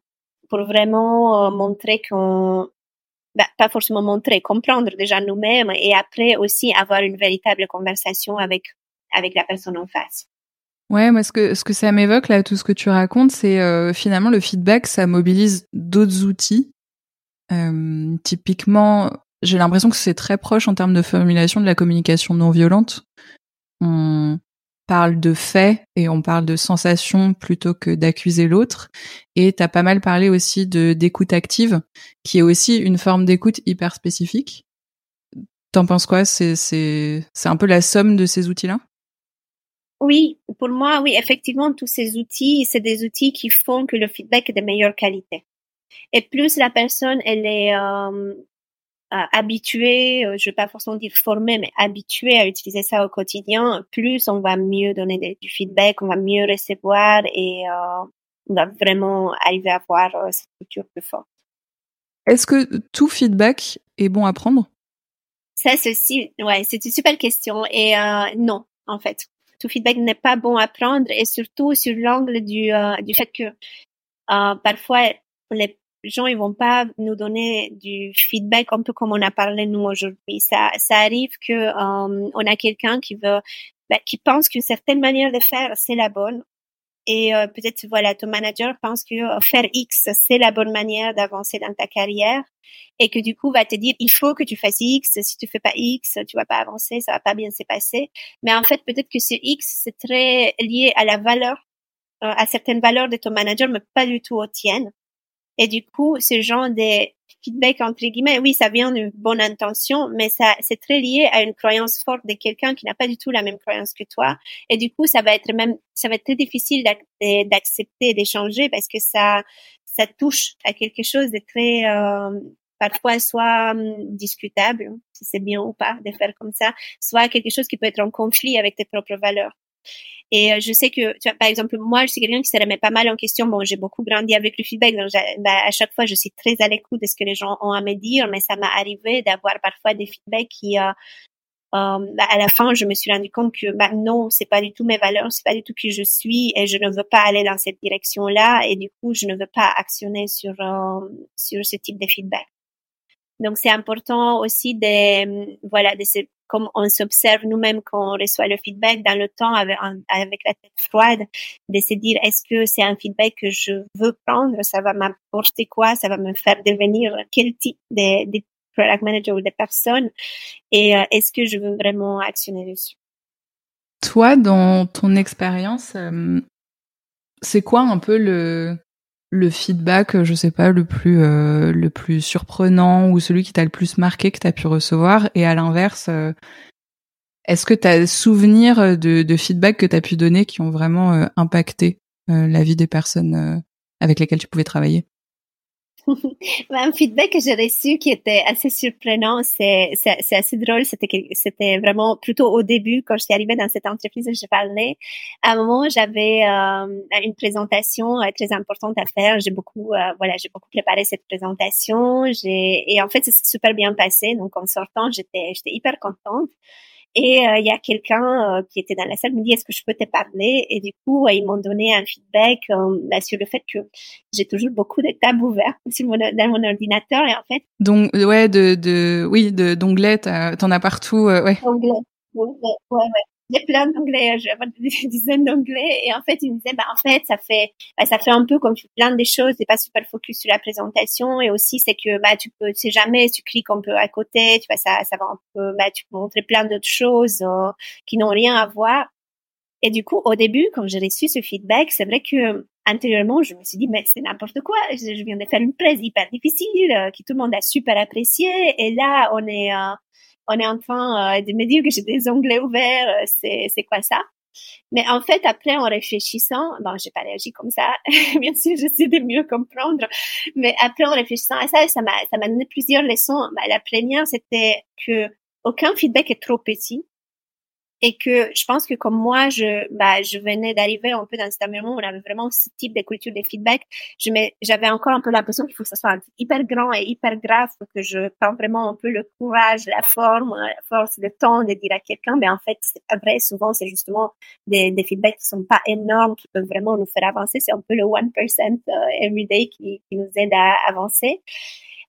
[0.49, 2.69] pour vraiment montrer qu'on
[3.35, 8.65] bah, pas forcément montrer, comprendre déjà nous-mêmes et après aussi avoir une véritable conversation avec
[9.13, 10.27] avec la personne en face.
[10.91, 13.61] Ouais, moi ce que ce que ça m'évoque là, tout ce que tu racontes, c'est
[13.61, 16.73] euh, finalement le feedback, ça mobilise d'autres outils.
[17.53, 19.11] Euh, typiquement,
[19.43, 23.05] j'ai l'impression que c'est très proche en termes de formulation de la communication non violente.
[24.91, 28.91] Parle de faits et on parle de sensations plutôt que d'accuser l'autre.
[29.37, 31.81] Et tu as pas mal parlé aussi de d'écoute active,
[32.25, 34.67] qui est aussi une forme d'écoute hyper spécifique.
[35.71, 36.25] T'en penses quoi?
[36.25, 38.81] C'est c'est un peu la somme de ces outils-là?
[40.01, 44.09] Oui, pour moi, oui, effectivement, tous ces outils, c'est des outils qui font que le
[44.09, 45.45] feedback est de meilleure qualité.
[46.13, 48.35] Et plus la personne, elle est euh,
[49.11, 53.85] habitué, euh, je vais pas forcément dire formé, mais habitué à utiliser ça au quotidien,
[53.91, 58.05] plus on va mieux donner du feedback, on va mieux recevoir et euh,
[58.49, 61.27] on va vraiment arriver à avoir euh, cette culture plus forte.
[62.27, 64.67] Est-ce que tout feedback est bon à prendre?
[65.57, 67.65] Ça, c'est aussi, ouais, c'est une super question.
[67.71, 69.27] Et euh, non, en fait,
[69.59, 72.71] tout feedback n'est pas bon à prendre, et surtout sur l'angle du
[73.03, 73.53] du fait que
[74.63, 75.13] parfois
[75.51, 79.67] les gens ils vont pas nous donner du feedback un peu comme on a parlé
[79.67, 80.41] nous aujourd'hui.
[80.41, 83.41] Ça, ça arrive que euh, on a quelqu'un qui veut,
[83.91, 86.43] bah, qui pense qu'une certaine manière de faire c'est la bonne.
[87.07, 91.15] Et euh, peut-être voilà, ton manager pense que euh, faire X c'est la bonne manière
[91.15, 92.43] d'avancer dans ta carrière
[92.99, 95.19] et que du coup va te dire il faut que tu fasses X.
[95.23, 98.11] Si tu fais pas X, tu vas pas avancer, ça va pas bien se passer.
[98.43, 101.57] Mais en fait peut-être que ce X c'est très lié à la valeur,
[102.21, 104.91] à certaines valeurs de ton manager, mais pas du tout aux tiennes.
[105.61, 107.07] Et du coup, ce genre de
[107.45, 111.43] feedback entre guillemets, oui, ça vient d'une bonne intention, mais ça, c'est très lié à
[111.43, 114.39] une croyance forte de quelqu'un qui n'a pas du tout la même croyance que toi.
[114.71, 116.83] Et du coup, ça va être même, ça va être très difficile
[117.23, 119.43] d'accepter, d'échanger parce que ça,
[119.85, 122.41] ça touche à quelque chose de très, euh,
[122.79, 127.51] parfois soit hum, discutable, si c'est bien ou pas de faire comme ça, soit quelque
[127.51, 129.53] chose qui peut être en conflit avec tes propres valeurs.
[130.33, 132.91] Et euh, je sais que, par exemple, moi, je suis quelqu'un qui se remet pas
[132.91, 133.47] mal en question.
[133.47, 136.55] Bon, j'ai beaucoup grandi avec le feedback, donc bah, à chaque fois, je suis très
[136.61, 139.23] à l'écoute de ce que les gens ont à me dire, mais ça m'a arrivé
[139.23, 140.91] d'avoir parfois des feedbacks qui, euh,
[141.75, 144.61] euh, bah, à la fin, je me suis rendu compte que bah, non, c'est pas
[144.61, 147.05] du tout mes valeurs, c'est pas du tout qui je suis, et je ne veux
[147.05, 150.55] pas aller dans cette direction-là, et du coup, je ne veux pas actionner sur
[151.37, 152.47] sur ce type de feedback.
[153.41, 158.49] Donc, c'est important aussi de voilà de se comme on s'observe nous-mêmes quand on reçoit
[158.49, 161.21] le feedback dans le temps avec, la tête froide,
[161.69, 165.67] de se dire est-ce que c'est un feedback que je veux prendre, ça va m'apporter
[165.67, 168.43] quoi, ça va me faire devenir quel type de, de
[168.77, 170.11] product manager ou de personne?
[170.73, 172.97] Et euh, est-ce que je veux vraiment actionner dessus?
[174.03, 176.41] Toi, dans ton expérience, euh,
[177.43, 178.77] c'est quoi un peu le
[179.31, 183.65] le feedback, je sais pas, le plus euh, le plus surprenant ou celui qui t'a
[183.65, 185.31] le plus marqué que t'as pu recevoir.
[185.37, 186.33] Et à l'inverse, euh,
[187.47, 191.27] est-ce que t'as souvenir de, de feedback que t'as pu donner qui ont vraiment euh,
[191.37, 193.61] impacté la vie des personnes
[193.99, 195.10] avec lesquelles tu pouvais travailler?
[196.71, 199.93] Un feedback que j'ai reçu qui était assez surprenant, c'est
[200.33, 200.85] assez drôle.
[200.85, 204.97] C'était vraiment plutôt au début quand je suis arrivée dans cette entreprise que je parlais.
[205.43, 209.41] À un moment, j'avais euh, une présentation euh, très importante à faire.
[209.41, 212.25] J'ai beaucoup euh, voilà, j'ai beaucoup préparé cette présentation.
[212.45, 214.35] Et en fait, ça s'est super bien passé.
[214.37, 216.51] Donc en sortant, j'étais hyper contente.
[217.17, 219.65] Et euh, il y a quelqu'un euh, qui était dans la salle me dit est-ce
[219.65, 220.67] que je peux te parler?
[220.71, 223.79] Et du coup, ils m'ont donné un feedback euh, bah, sur le fait que
[224.33, 227.63] j'ai toujours beaucoup de tabs ouverts sur mon, dans mon ordinateur et en fait.
[227.81, 231.41] Donc ouais, de, de oui, de d'onglets, t'en as partout, ouais.
[231.43, 231.59] Ouais,
[232.91, 233.01] ouais
[233.53, 236.97] j'ai plein d'anglais, j'ai des dizaines d'anglais, et en fait, il me disait, bah, en
[236.97, 239.77] fait, ça fait, bah, ça fait un peu comme tu plein des choses, c'est pas
[239.77, 243.29] super focus sur la présentation, et aussi, c'est que, bah, tu peux, tu sais jamais,
[243.29, 246.05] tu cliques un peu à côté, tu vois, ça, ça va un peu, bah, tu
[246.11, 247.71] peux montrer plein d'autres choses, euh,
[248.07, 249.07] qui n'ont rien à voir.
[249.83, 253.55] Et du coup, au début, quand j'ai reçu ce feedback, c'est vrai que intérieurement, je
[253.55, 254.77] me suis dit, mais c'est n'importe quoi.
[254.93, 257.97] Je, viens de faire une presse hyper difficile, euh, qui tout le monde a super
[257.99, 258.49] apprécié.
[258.79, 259.95] Et là, on est, euh,
[260.49, 263.25] on est en train euh, de me dire que j'ai des onglets ouverts.
[263.27, 264.23] c'est, c'est quoi ça?
[264.93, 267.89] Mais en fait, après, en réfléchissant, bon, j'ai pas réagi comme ça.
[268.41, 270.07] Bien sûr, j'essaie de mieux comprendre.
[270.57, 273.49] Mais après, en réfléchissant à ça, ça m'a, ça m'a donné plusieurs leçons.
[273.55, 275.29] Bah, la première, c'était que
[275.65, 277.05] aucun feedback est trop petit
[278.03, 281.51] et que je pense que comme moi, je, bah, je venais d'arriver un peu dans
[281.51, 283.83] cet environnement où on avait vraiment ce type de culture de feedback.
[284.19, 284.31] Je
[284.63, 287.69] j'avais encore un peu l'impression qu'il faut que ça soit hyper grand et hyper grave
[287.79, 291.63] pour que je prenne vraiment un peu le courage, la forme, la force, le temps
[291.63, 292.37] de dire à quelqu'un.
[292.39, 293.39] Mais en fait, c'est vrai.
[293.39, 294.33] Souvent, c'est justement
[294.67, 297.61] des, des feedbacks qui sont pas énormes, qui peuvent vraiment nous faire avancer.
[297.61, 301.43] C'est un peu le 1% euh, everyday qui, qui nous aide à avancer.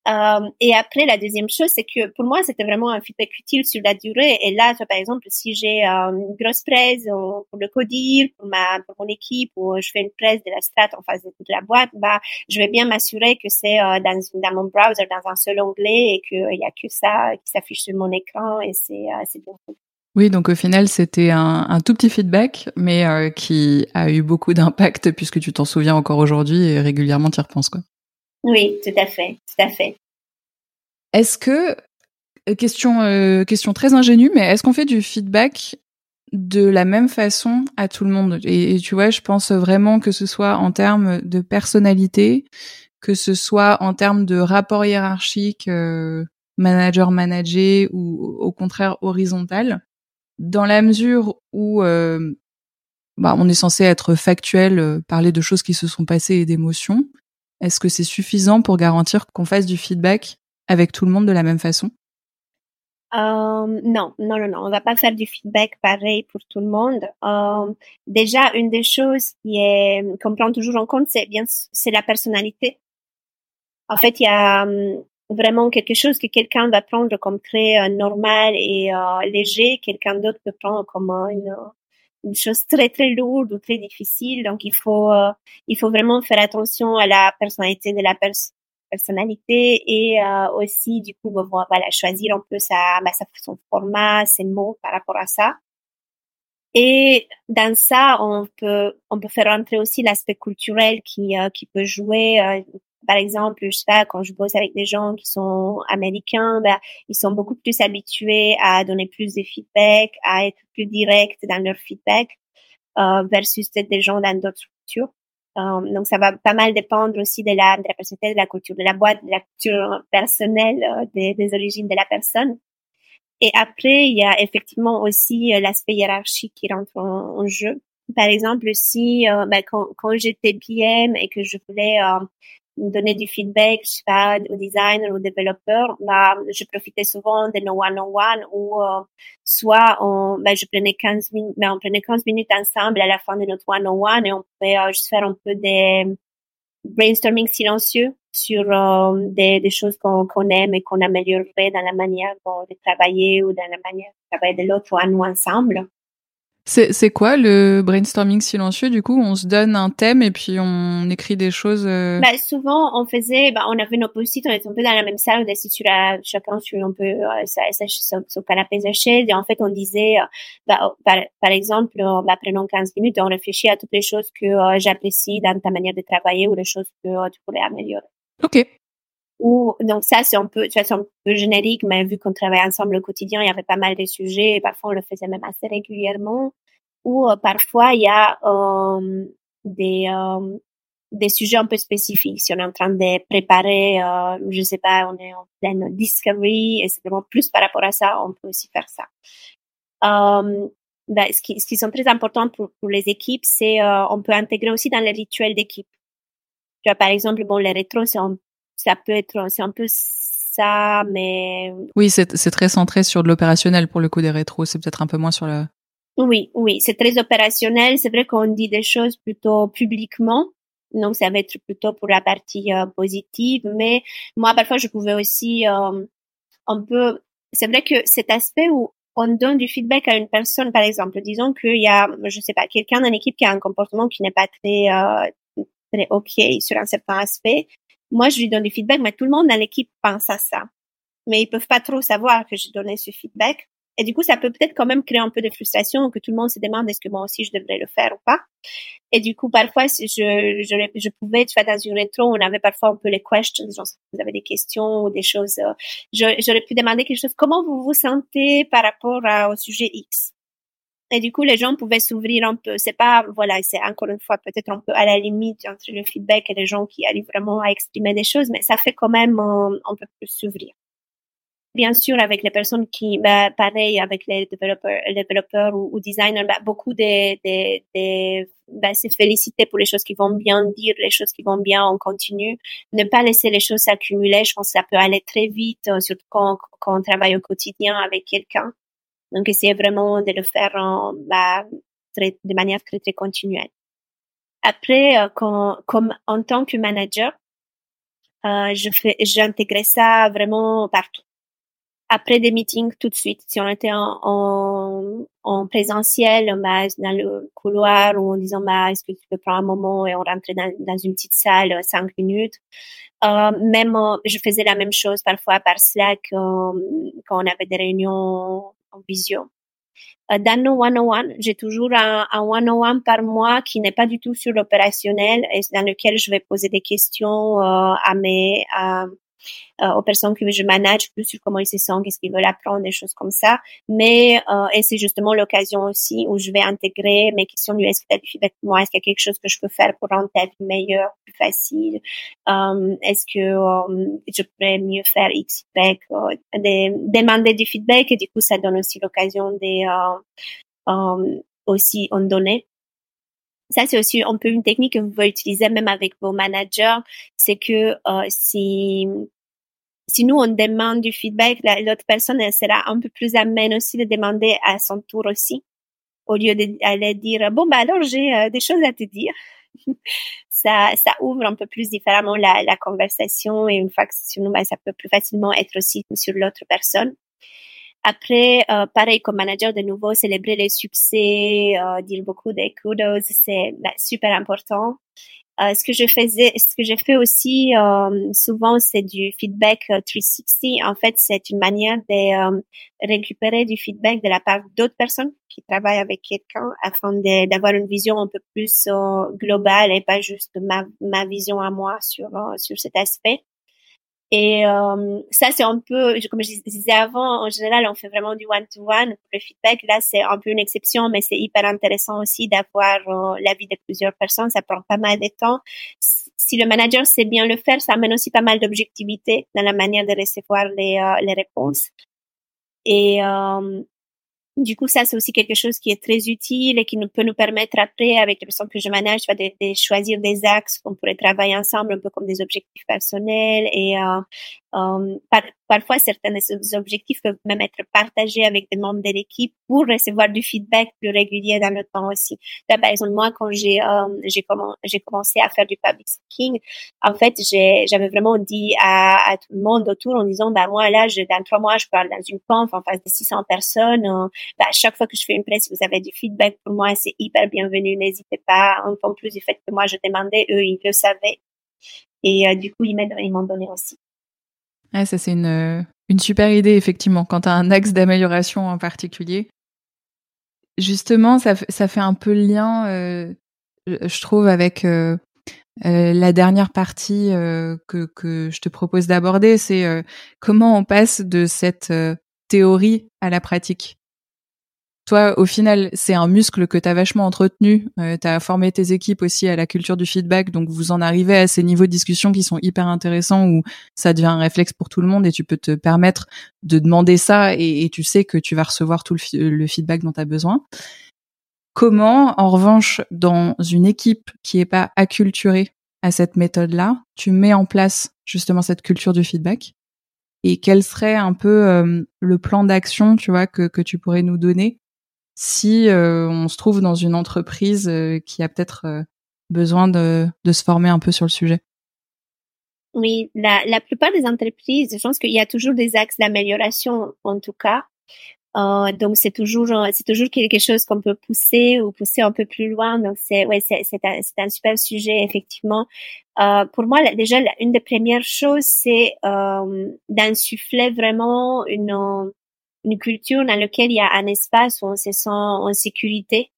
[0.07, 3.65] Euh, et après, la deuxième chose, c'est que pour moi, c'était vraiment un feedback utile
[3.65, 4.39] sur la durée.
[4.43, 8.79] Et là, par exemple, si j'ai euh, une grosse presse pour le codir, pour ma
[8.87, 11.49] pour mon équipe, ou je fais une presse de la strat en face de toute
[11.49, 15.35] la boîte, bah, je vais bien m'assurer que c'est euh, dans, mon browser, dans un
[15.35, 19.05] seul onglet, et qu'il y a que ça qui s'affiche sur mon écran, et c'est
[19.35, 19.55] bien.
[20.15, 25.11] Oui, donc au final, c'était un, tout petit feedback, mais qui a eu beaucoup d'impact
[25.11, 27.81] puisque tu t'en souviens encore aujourd'hui et régulièrement tu y repenses, quoi.
[28.43, 29.97] Oui, tout à fait, tout à fait.
[31.13, 31.75] Est-ce que
[32.49, 35.75] euh, question euh, question très ingénue, mais est-ce qu'on fait du feedback
[36.31, 38.39] de la même façon à tout le monde?
[38.43, 42.45] Et, tu vois, je pense vraiment que ce soit en termes de personnalité,
[42.99, 46.25] que ce soit en termes de rapport hiérarchique, euh,
[46.57, 49.85] manager manager ou au contraire horizontal,
[50.39, 51.81] dans la mesure où
[53.17, 57.05] bah, on est censé être factuel, parler de choses qui se sont passées et d'émotions.
[57.61, 61.31] Est-ce que c'est suffisant pour garantir qu'on fasse du feedback avec tout le monde de
[61.31, 61.91] la même façon?
[63.13, 66.67] Euh, non, non, non, non, on va pas faire du feedback pareil pour tout le
[66.67, 67.03] monde.
[67.23, 67.73] Euh,
[68.07, 72.79] déjà, une des choses qu'on prend toujours en compte, c'est bien, c'est la personnalité.
[73.89, 77.77] En fait, il y a hum, vraiment quelque chose que quelqu'un va prendre comme très
[77.79, 78.91] euh, normal et
[79.31, 81.53] léger, quelqu'un d'autre peut prendre comme une,
[82.23, 84.43] une chose très très lourde ou très difficile.
[84.43, 85.31] Donc il faut euh,
[85.67, 88.15] il faut vraiment faire attention à la personnalité de la
[88.89, 94.43] personnalité et euh, aussi du coup voilà choisir un peu sa, bah, son format, ses
[94.43, 95.57] mots par rapport à ça.
[96.73, 101.65] Et dans ça, on peut on peut faire entrer aussi l'aspect culturel qui euh, qui
[101.65, 102.39] peut jouer
[103.07, 106.77] par exemple, je sais pas, quand je bosse avec des gens qui sont américains, ben,
[107.09, 111.63] ils sont beaucoup plus habitués à donner plus de feedback, à être plus directs dans
[111.63, 112.29] leur feedback,
[112.97, 115.13] euh, versus des gens dans d'autres structures.
[115.57, 118.47] Euh, donc, ça va pas mal dépendre aussi de la, de la personnalité, de la
[118.47, 122.57] culture de la boîte, de la culture personnelle, euh, des, des, origines de la personne.
[123.41, 127.81] Et après, il y a effectivement aussi euh, l'aspect hiérarchique qui rentre en, jeu.
[128.15, 131.97] Par exemple, si euh, ben, quand, quand j'étais PM et que je voulais
[132.77, 137.59] donner du feedback, je sais pas, aux designers, aux développeurs, bah, je profitais souvent de
[137.63, 139.01] nos one-on-one où euh,
[139.43, 143.19] soit on, bah, je prenais 15 minutes, bah, on prenait 15 minutes ensemble à la
[143.19, 146.05] fin de notre one-on-one et on pouvait euh, juste faire un peu des
[146.83, 151.93] brainstorming silencieux sur euh, des, des, choses qu'on qu'on aime et qu'on améliorerait dans la
[151.93, 155.87] manière de travailler ou dans la manière de travailler de l'autre ou à nous ensemble.
[156.63, 161.09] C'est quoi le brainstorming silencieux Du coup, on se donne un thème et puis on
[161.09, 161.85] écrit des choses.
[161.87, 162.19] Euh...
[162.19, 165.03] Bah, souvent, on faisait, bah, on avait nos post-it, on était un peu dans la
[165.03, 167.85] même salle, on était sur la, chacun sur un peu euh, sa, sa,
[168.27, 170.25] son, canapé chaise et en fait, on disait, euh,
[170.67, 174.03] bah, par, par, exemple, euh, bah, prenons 15 minutes et on réfléchit à toutes les
[174.03, 177.61] choses que euh, j'apprécie dans ta manière de travailler ou les choses que tu pourrais
[177.65, 178.05] améliorer.
[178.43, 178.65] Ok.
[179.41, 182.95] Ou, donc ça, c'est un peu, c'est un peu générique, mais vu qu'on travaille ensemble
[182.97, 185.43] au quotidien, il y avait pas mal de sujets, et parfois on le faisait même
[185.43, 186.53] assez régulièrement.
[187.05, 189.25] Ou euh, parfois il y a euh,
[189.65, 190.57] des euh,
[191.11, 192.41] des sujets un peu spécifiques.
[192.41, 195.95] Si on est en train de préparer, euh, je sais pas, on est en pleine
[195.95, 199.03] discovery, et c'est vraiment plus par rapport à ça, on peut aussi faire ça.
[201.07, 204.21] Ben, ce, qui, ce qui sont très importants pour, pour les équipes, c'est euh, on
[204.21, 205.87] peut intégrer aussi dans les rituels d'équipe.
[206.83, 208.37] Tu vois, par exemple, bon, les rétros, c'est un
[208.83, 211.73] ça peut être, c'est un peu ça, mais.
[211.95, 214.65] Oui, c'est très centré sur de l'opérationnel pour le coup des rétros.
[214.65, 215.65] C'est peut-être un peu moins sur le.
[216.17, 217.97] Oui, oui, c'est très opérationnel.
[217.97, 220.47] C'est vrai qu'on dit des choses plutôt publiquement.
[220.93, 223.61] Donc, ça va être plutôt pour la partie euh, positive.
[223.77, 224.03] Mais
[224.35, 226.05] moi, parfois, je pouvais aussi euh,
[226.67, 227.19] un peu.
[227.53, 231.21] C'est vrai que cet aspect où on donne du feedback à une personne, par exemple,
[231.21, 234.23] disons qu'il y a, je sais pas, quelqu'un dans l'équipe qui a un comportement qui
[234.23, 235.63] n'est pas très euh,
[235.93, 237.67] très ok sur un certain aspect
[238.11, 240.63] moi, je lui donne du feedback, mais tout le monde dans l'équipe pense à ça.
[241.27, 243.69] Mais ils peuvent pas trop savoir que j'ai donné ce feedback.
[243.97, 246.31] Et du coup, ça peut peut-être quand même créer un peu de frustration que tout
[246.31, 248.39] le monde se demande est-ce que moi aussi je devrais le faire ou pas.
[249.11, 252.59] Et du coup, parfois, je, je, je pouvais, tu vois, dans une rétro, on avait
[252.59, 255.73] parfois un peu les questions, genre, vous avez des questions ou des choses, euh,
[256.13, 259.21] j'aurais pu demander quelque chose, comment vous vous sentez par rapport
[259.51, 260.33] au sujet X?
[261.11, 262.77] Et du coup, les gens pouvaient s'ouvrir un peu.
[262.77, 266.03] C'est pas, voilà, c'est encore une fois peut-être un peu à la limite entre le
[266.03, 269.09] feedback et les gens qui arrivent vraiment à exprimer des choses, mais ça fait quand
[269.09, 270.73] même un, un peu plus s'ouvrir.
[271.73, 276.43] Bien sûr, avec les personnes qui, bah, pareil, avec les développeurs, développeurs ou, ou designers,
[276.43, 280.95] bah, beaucoup de, de, de bah, se féliciter pour les choses qui vont bien dire,
[280.97, 282.57] les choses qui vont bien, on continue.
[282.91, 284.43] Ne pas laisser les choses s'accumuler.
[284.43, 287.41] Je pense que ça peut aller très vite, euh, surtout quand, quand on travaille au
[287.41, 288.73] quotidien avec quelqu'un.
[289.31, 291.65] Donc, essayer vraiment de le faire en, bah,
[292.15, 293.69] très, de manière très, très continuelle.
[294.63, 297.33] Après, euh, comme en tant que manager,
[298.45, 301.21] euh, je fais, j'intégrais ça vraiment partout
[302.11, 303.41] après des meetings tout de suite.
[303.47, 308.91] Si on était en, en, en présentiel, bah, dans le couloir ou en disant bah,
[308.91, 311.73] est-ce que tu peux prendre un moment et on rentrait dans, dans une petite salle
[311.83, 312.55] cinq minutes.
[313.23, 316.73] Euh, même euh, je faisais la même chose parfois par Slack euh,
[317.27, 319.49] quand on avait des réunions en visio.
[320.31, 324.19] Euh, dans nos one-on-one, j'ai toujours un, un one-on-one par mois qui n'est pas du
[324.19, 329.07] tout sur l'opérationnel et dans lequel je vais poser des questions à mes à, euh,
[329.81, 332.83] aux personnes que je manage plus sur comment ils se sentent, qu'est-ce qu'ils veulent apprendre,
[332.83, 333.59] des choses comme ça.
[333.89, 338.01] Mais euh, et c'est justement l'occasion aussi où je vais intégrer mes questions du est-ce
[338.01, 338.53] que tu as du feedback.
[338.61, 340.45] Pour moi, est-ce qu'il y a quelque chose que je peux faire pour rendre ta
[340.45, 342.01] vie meilleure, plus facile,
[342.49, 348.27] euh, est-ce que euh, je pourrais mieux faire X euh, demander du feedback et du
[348.27, 350.17] coup ça donne aussi l'occasion de
[350.87, 352.67] euh, aussi en donner
[353.71, 356.97] ça, c'est aussi un peu une technique que vous pouvez utiliser même avec vos managers.
[357.37, 359.07] C'est que euh, si
[360.07, 363.97] si nous on demande du feedback, l'autre personne elle sera un peu plus amène aussi
[363.97, 365.63] de demander à son tour aussi,
[366.25, 369.33] au lieu d'aller dire bon bah alors j'ai euh, des choses à te dire.
[370.49, 374.43] ça ça ouvre un peu plus différemment la, conversation et une fois que c'est sur
[374.43, 377.15] nous, bah, ça peut plus facilement être aussi sur l'autre personne.
[378.03, 383.23] Après, euh, pareil comme manager, de nouveau, célébrer les succès, euh, dire beaucoup de kudos,
[383.29, 384.97] c'est bah, super important.
[385.61, 389.81] Euh, ce que je faisais, ce que j'ai fait aussi euh, souvent, c'est du feedback
[389.89, 390.81] 360.
[390.81, 392.61] Euh, en fait, c'est une manière de euh,
[393.01, 397.13] récupérer du feedback de la part d'autres personnes qui travaillent avec quelqu'un afin
[397.47, 398.87] d'avoir une vision un peu plus
[399.37, 403.41] globale et pas juste ma, ma vision à moi sur sur cet aspect.
[404.33, 408.33] Et euh, ça, c'est un peu, comme je disais avant, en général, on fait vraiment
[408.35, 409.15] du one-to-one.
[409.33, 413.37] Le feedback, là, c'est un peu une exception, mais c'est hyper intéressant aussi d'avoir euh,
[413.45, 414.49] l'avis de plusieurs personnes.
[414.49, 415.59] Ça prend pas mal de temps.
[415.99, 419.73] Si le manager sait bien le faire, ça amène aussi pas mal d'objectivité dans la
[419.73, 421.89] manière de recevoir les, euh, les réponses.
[422.85, 423.83] Et euh,
[424.63, 427.23] du coup, ça, c'est aussi quelque chose qui est très utile et qui nous, peut
[427.23, 430.95] nous permettre après, avec les personnes que je manage, de, de choisir des axes qu'on
[430.95, 434.21] pourrait travailler ensemble, un peu comme des objectifs personnels et euh,
[434.73, 439.53] euh, par, parfois, certains des objectifs peuvent même être partagés avec des membres de l'équipe
[439.67, 442.39] pour recevoir du feedback plus régulier dans le temps aussi.
[442.69, 446.59] Là, par exemple, moi, quand j'ai euh, j'ai commencé à faire du public speaking,
[447.01, 447.35] en fait,
[447.89, 451.21] j'avais vraiment dit à, à, tout le monde autour en disant, bah moi là, je,
[451.29, 454.05] dans trois mois, je parle dans une conf en face de 600 personnes.
[454.05, 456.95] Euh, bah, chaque fois que je fais une presse, vous avez du feedback pour moi,
[456.95, 457.97] c'est hyper bienvenu.
[457.97, 458.83] N'hésitez pas.
[459.03, 461.39] En plus du fait que moi je demandais, eux ils le savaient.
[462.23, 463.97] Et du coup, ils m'ont donné aussi.
[464.93, 468.77] Ouais, ça c'est une, une super idée effectivement quand tu as un axe d'amélioration en
[468.77, 469.49] particulier.
[470.77, 473.33] Justement, ça, ça fait un peu le lien, euh,
[473.87, 475.17] je trouve, avec euh,
[475.85, 480.01] euh, la dernière partie euh, que, que je te propose d'aborder, c'est euh,
[480.39, 481.93] comment on passe de cette
[482.47, 483.97] théorie à la pratique
[485.11, 487.89] toi, au final, c'est un muscle que tu as vachement entretenu.
[487.99, 491.01] Euh, tu as formé tes équipes aussi à la culture du feedback, donc vous en
[491.01, 493.61] arrivez à ces niveaux de discussion qui sont hyper intéressants où
[493.93, 496.27] ça devient un réflexe pour tout le monde et tu peux te permettre
[496.63, 500.21] de demander ça et, tu sais que tu vas recevoir tout le, feedback dont tu
[500.21, 500.61] as besoin.
[501.73, 505.71] Comment, en revanche, dans une équipe qui est pas acculturée
[506.01, 509.73] à cette méthode-là, tu mets en place justement cette culture du feedback
[510.43, 514.37] et quel serait un peu euh, le plan d'action, tu vois, que tu pourrais nous
[514.37, 514.77] donner
[515.35, 519.03] si euh, on se trouve dans une entreprise euh, qui a peut-être euh,
[519.49, 521.59] besoin de, de, se former un peu sur le sujet
[522.93, 527.13] Oui, la, la plupart des entreprises, je pense qu'il y a toujours des axes d'amélioration,
[527.23, 527.85] en tout cas.
[528.57, 532.45] Euh, donc c'est toujours c'est toujours quelque chose qu'on peut pousser ou pousser un peu
[532.45, 532.99] plus loin.
[532.99, 535.87] Donc c'est ouais c'est un, un super sujet effectivement.
[536.39, 542.31] Euh, pour moi déjà une des premières choses c'est euh, d'insuffler vraiment une
[542.83, 546.51] une culture dans laquelle il y a un espace où on se sent en sécurité,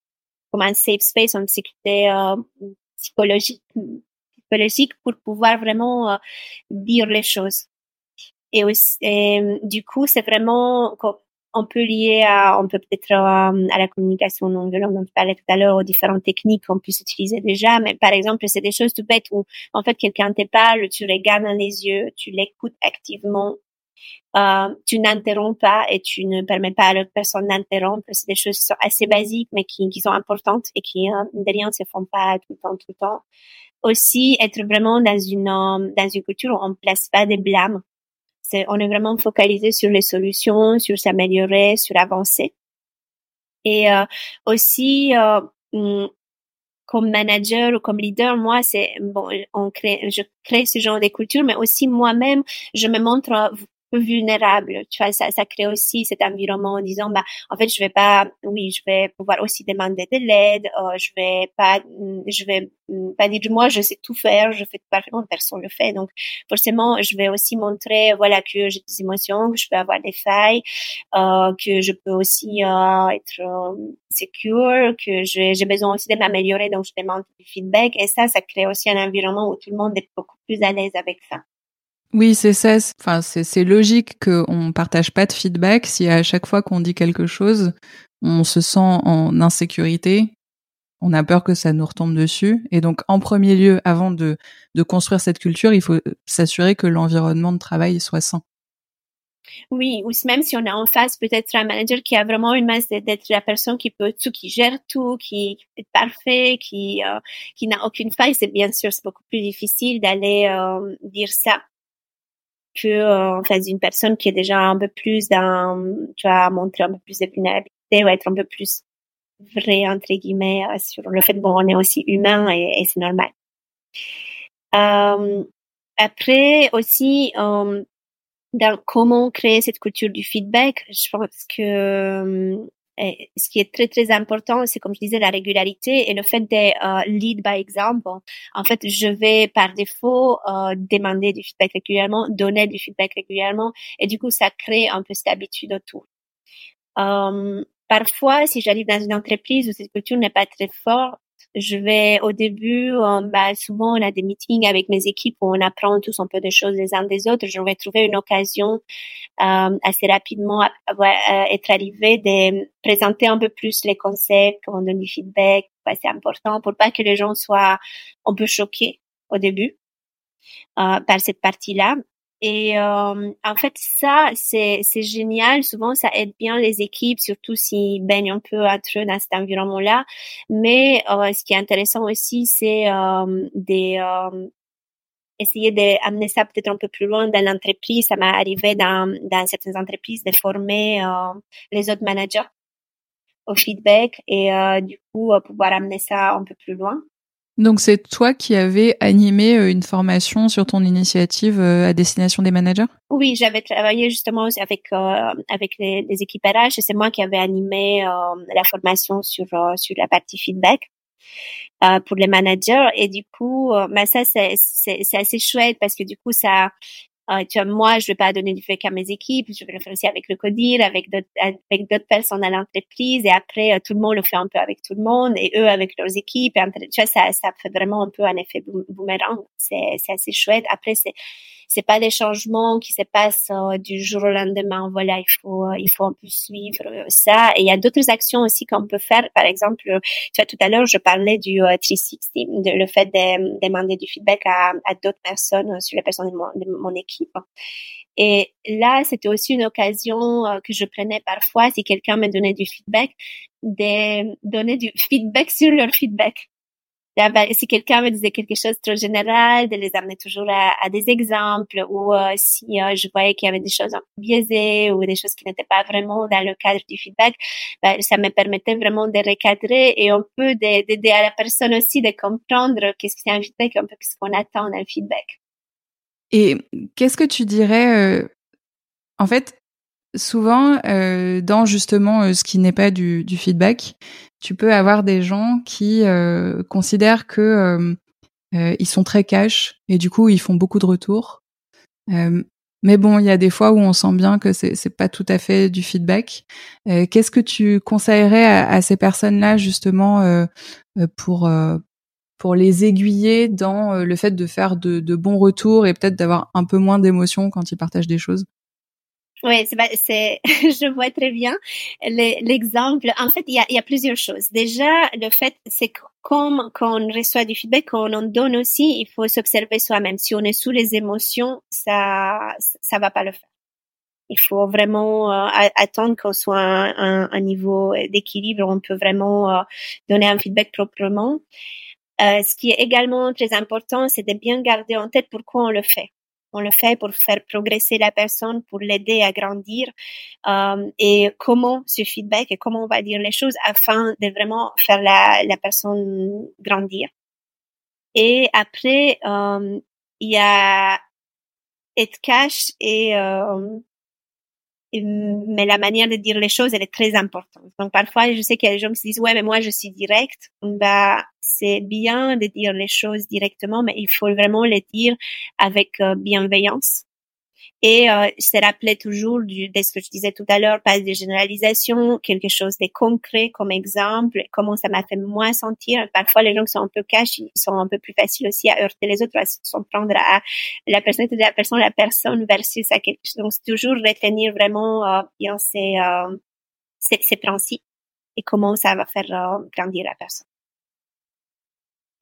[0.52, 2.36] comme un safe space, en sécurité euh,
[2.98, 3.64] psychologique,
[4.38, 6.18] psychologique pour pouvoir vraiment euh,
[6.70, 7.66] dire les choses.
[8.56, 8.98] Et aussi,
[9.64, 10.96] du coup, c'est vraiment
[11.54, 15.14] on peut lier à, on peut peut-être euh, à, la communication non violente dont tu
[15.14, 17.80] parlais tout à l'heure, aux différentes techniques qu'on puisse utiliser déjà.
[17.80, 21.06] Mais par exemple, c'est des choses tout bêtes où, en fait, quelqu'un te parle, tu
[21.06, 23.56] regardes dans les yeux, tu l'écoutes activement,
[24.36, 28.04] euh, tu n'interromps pas et tu ne permets pas à l'autre personne d'interrompre.
[28.12, 32.06] C'est des choses assez basiques, mais qui, sont importantes et qui, euh, ne se font
[32.06, 33.22] pas tout le temps, tout le temps.
[33.84, 37.38] Aussi, être vraiment dans une, euh, dans une culture où on ne place pas des
[37.38, 37.82] blâmes
[38.68, 42.54] on est vraiment focalisé sur les solutions, sur s'améliorer, sur avancer.
[43.66, 44.06] Et euh,
[44.46, 45.14] aussi,
[45.74, 46.06] mm,
[46.86, 51.56] comme manager ou comme leader, moi, c'est bon, je crée ce genre de culture, mais
[51.56, 53.52] aussi moi-même, je me montre
[54.00, 54.84] vulnérable.
[54.90, 57.90] Tu vois, ça, ça crée aussi cet environnement en disant, bah, en fait, je vais
[57.90, 61.80] pas, oui, je vais pouvoir aussi demander de l'aide, euh, je vais pas,
[62.28, 62.70] je vais
[63.18, 65.94] pas dire, moi, je sais tout faire, je fais parfaitement, personne le fait.
[65.94, 66.10] Donc,
[66.50, 70.12] forcément, je vais aussi montrer, voilà, que j'ai des émotions, que je peux avoir des
[70.12, 70.62] failles,
[71.16, 76.70] euh, que je peux aussi euh, être euh, secure, que j'ai besoin aussi de m'améliorer,
[76.70, 77.94] donc je demande du feedback.
[77.98, 80.72] Et ça, ça crée aussi un environnement où tout le monde est beaucoup plus à
[80.72, 81.44] l'aise avec ça.
[82.14, 82.78] Oui, c'est ça.
[83.00, 87.26] Enfin, c'est logique qu'on partage pas de feedback si à chaque fois qu'on dit quelque
[87.26, 87.74] chose,
[88.22, 90.34] on se sent en insécurité,
[91.02, 92.68] on a peur que ça nous retombe dessus.
[92.72, 94.38] Et donc, en premier lieu, avant de,
[94.76, 98.44] de construire cette culture, il faut s'assurer que l'environnement de travail soit sain.
[99.72, 102.66] Oui, ou même si on a en face peut-être un manager qui a vraiment une
[102.66, 107.20] masse d'être la personne qui peut tout, qui gère tout, qui est parfait, qui euh,
[107.56, 111.62] qui n'a aucune faille, c'est bien sûr c'est beaucoup plus difficile d'aller euh, dire ça
[112.76, 115.84] que euh, en fait une personne qui est déjà un peu plus dans
[116.16, 118.84] tu vois montrer un peu plus de vulnérabilité ou être un peu plus
[119.56, 123.00] vrai entre guillemets euh, sur le fait bon on est aussi humain et, et c'est
[123.00, 123.30] normal.
[124.76, 125.44] Euh,
[125.98, 127.84] après aussi euh,
[128.54, 132.58] dans comment créer cette culture du feedback je pense que euh,
[132.98, 136.22] et ce qui est très très important, c'est comme je disais la régularité et le
[136.22, 138.20] fait de euh, lead by example.
[138.54, 143.74] En fait, je vais par défaut euh, demander du feedback régulièrement, donner du feedback régulièrement,
[144.00, 146.06] et du coup, ça crée un peu cette habitude autour.
[147.00, 151.20] Euh, parfois, si j'arrive dans une entreprise où cette culture n'est pas très forte,
[151.56, 155.56] je vais au début, euh, bah, souvent on a des meetings avec mes équipes où
[155.56, 157.48] on apprend tous un peu des choses les uns des autres.
[157.48, 158.82] Je vais trouver une occasion
[159.42, 164.82] euh, assez rapidement à, euh, être arrivé de présenter un peu plus les concepts, qu'on
[164.82, 165.66] donne du feedback.
[165.88, 167.80] c'est important pour pas que les gens soient
[168.26, 169.78] un peu choqués au début
[170.80, 171.96] euh, par cette partie-là.
[172.46, 175.64] Et euh, en fait, ça, c'est, c'est génial.
[175.64, 179.34] Souvent, ça aide bien les équipes, surtout s'ils baignent un peu entre eux dans cet
[179.34, 180.04] environnement-là.
[180.50, 184.50] Mais euh, ce qui est intéressant aussi, c'est euh, des, euh,
[185.40, 188.08] essayer d'amener ça peut-être un peu plus loin dans l'entreprise.
[188.08, 191.34] Ça m'est arrivé dans, dans certaines entreprises de former euh,
[191.72, 192.50] les autres managers
[193.48, 194.52] au feedback et
[194.82, 197.02] du coup pouvoir amener ça un peu plus loin.
[197.58, 202.42] Donc c'est toi qui avais animé euh, une formation sur ton initiative euh, à destination
[202.42, 202.86] des managers?
[203.12, 207.22] Oui, j'avais travaillé justement avec euh, avec les, les, équipes RH et c'est moi qui
[207.22, 208.04] avais animé
[208.56, 210.90] la formation sur sur la partie feedback
[212.06, 212.88] pour les managers.
[212.96, 216.72] Et du coup, bah ça c'est c'est assez chouette parce que du coup ça
[217.32, 219.74] euh, tu vois, moi, je vais pas donner du feedback à mes équipes, je vais
[219.74, 223.74] le faire aussi avec le CODIR, avec d'autres, avec d'autres personnes à l'entreprise, et après,
[223.74, 225.94] euh, tout le monde le fait un peu avec tout le monde, et eux avec
[225.98, 229.40] leurs équipes, et tu vois, ça, ça fait vraiment un peu un effet boomerang.
[229.58, 230.66] C'est, c'est assez chouette.
[230.70, 231.14] Après, c'est,
[231.74, 234.90] c'est pas des changements qui se passent euh, du jour au lendemain.
[234.92, 237.52] Voilà, il faut euh, il faut un peu suivre euh, ça.
[237.56, 239.28] Et il y a d'autres actions aussi qu'on peut faire.
[239.34, 239.92] Par exemple, tu
[240.38, 244.42] vois, tout à l'heure, je parlais du 360, de, le fait de, demander du feedback
[244.46, 247.36] à, d'autres personnes sur les personnes de mon équipe.
[248.18, 252.66] Et là, c'était aussi une occasion que je prenais parfois si quelqu'un me donnait du
[252.68, 253.10] feedback,
[253.64, 256.50] de donner du feedback sur leur feedback
[257.52, 261.04] si quelqu'un me disait quelque chose de trop général, de les amener toujours à, des
[261.08, 264.92] exemples, ou euh, si euh, je voyais qu'il y avait des choses un peu biaisées
[264.92, 267.36] ou des choses qui n'étaient pas vraiment dans le cadre du feedback,
[267.84, 272.02] ben, ça me permettait vraiment de recadrer et un peu d'aider à la personne aussi
[272.02, 275.40] de comprendre qu'est-ce que c'est un feedback, un peu ce qu'on attend d'un feedback.
[276.32, 276.58] Et
[276.96, 278.28] qu'est-ce que tu dirais, euh,
[279.20, 279.56] en fait,
[280.16, 283.96] souvent euh, dans justement ce qui n'est pas du, du, feedback,
[284.44, 287.96] tu peux avoir des gens qui euh, considèrent que
[288.52, 291.42] ils sont très cash et du coup ils font beaucoup de retours.
[292.84, 295.08] Mais bon, il y a des fois où on sent bien que c'est c'est pas
[295.08, 296.46] tout à fait du feedback.
[296.90, 300.46] Euh, Qu'est-ce que tu conseillerais à, ces personnes-là justement euh,
[301.00, 301.78] euh pour euh,
[302.38, 306.18] pour les aiguiller dans euh, le fait de faire de, de bons retours et peut-être
[306.18, 308.46] d'avoir un peu moins d'émotions quand ils partagent des choses?
[309.44, 311.56] Oui, c'est, je vois très bien
[312.02, 313.08] l'exemple.
[313.18, 314.50] En fait, il y a, y a plusieurs choses.
[314.52, 315.92] Déjà, le fait, c'est
[316.22, 320.18] comme quand on reçoit du feedback, quand on en donne aussi, il faut s'observer soi-même.
[320.18, 323.50] Si on est sous les émotions, ça, ça va pas le faire.
[324.30, 328.66] Il faut vraiment euh, attendre qu'on soit à un, un, niveau d'équilibre.
[328.68, 329.62] On peut vraiment euh,
[330.10, 331.40] donner un feedback proprement.
[332.22, 335.70] Euh, ce qui est également très important, c'est de bien garder en tête pourquoi on
[335.72, 336.12] le fait
[336.54, 339.88] on le fait pour faire progresser la personne, pour l'aider à grandir
[340.48, 344.72] euh, et comment ce feedback et comment on va dire les choses afin de vraiment
[344.78, 347.10] faire la, la personne grandir.
[348.16, 349.80] Et après, euh,
[350.20, 351.00] il y a
[351.98, 353.80] être cash et euh,
[355.02, 357.72] mais la manière de dire les choses, elle est très importante.
[357.80, 359.62] Donc parfois, je sais qu'il y a des gens qui se disent ouais, mais moi
[359.62, 360.52] je suis direct.
[360.62, 365.16] Bah c'est bien de dire les choses directement, mais il faut vraiment les dire
[365.58, 367.06] avec euh, bienveillance
[367.86, 371.02] et euh, se rappeler toujours du, de ce que je disais tout à l'heure, pas
[371.02, 376.08] de généralisation, quelque chose de concret comme exemple, comment ça m'a fait moins sentir.
[376.14, 378.70] Parfois, les gens qui sont un peu cash, ils sont un peu plus faciles aussi
[378.70, 380.42] à heurter les autres, à s'en prendre à
[380.88, 383.44] la personnalité de la personne, la personne versus à quelque chose.
[383.44, 386.38] Donc, toujours retenir vraiment euh, bien ces, euh,
[387.00, 387.84] ces, ces, principes
[388.38, 390.48] et comment ça va faire euh, grandir la personne.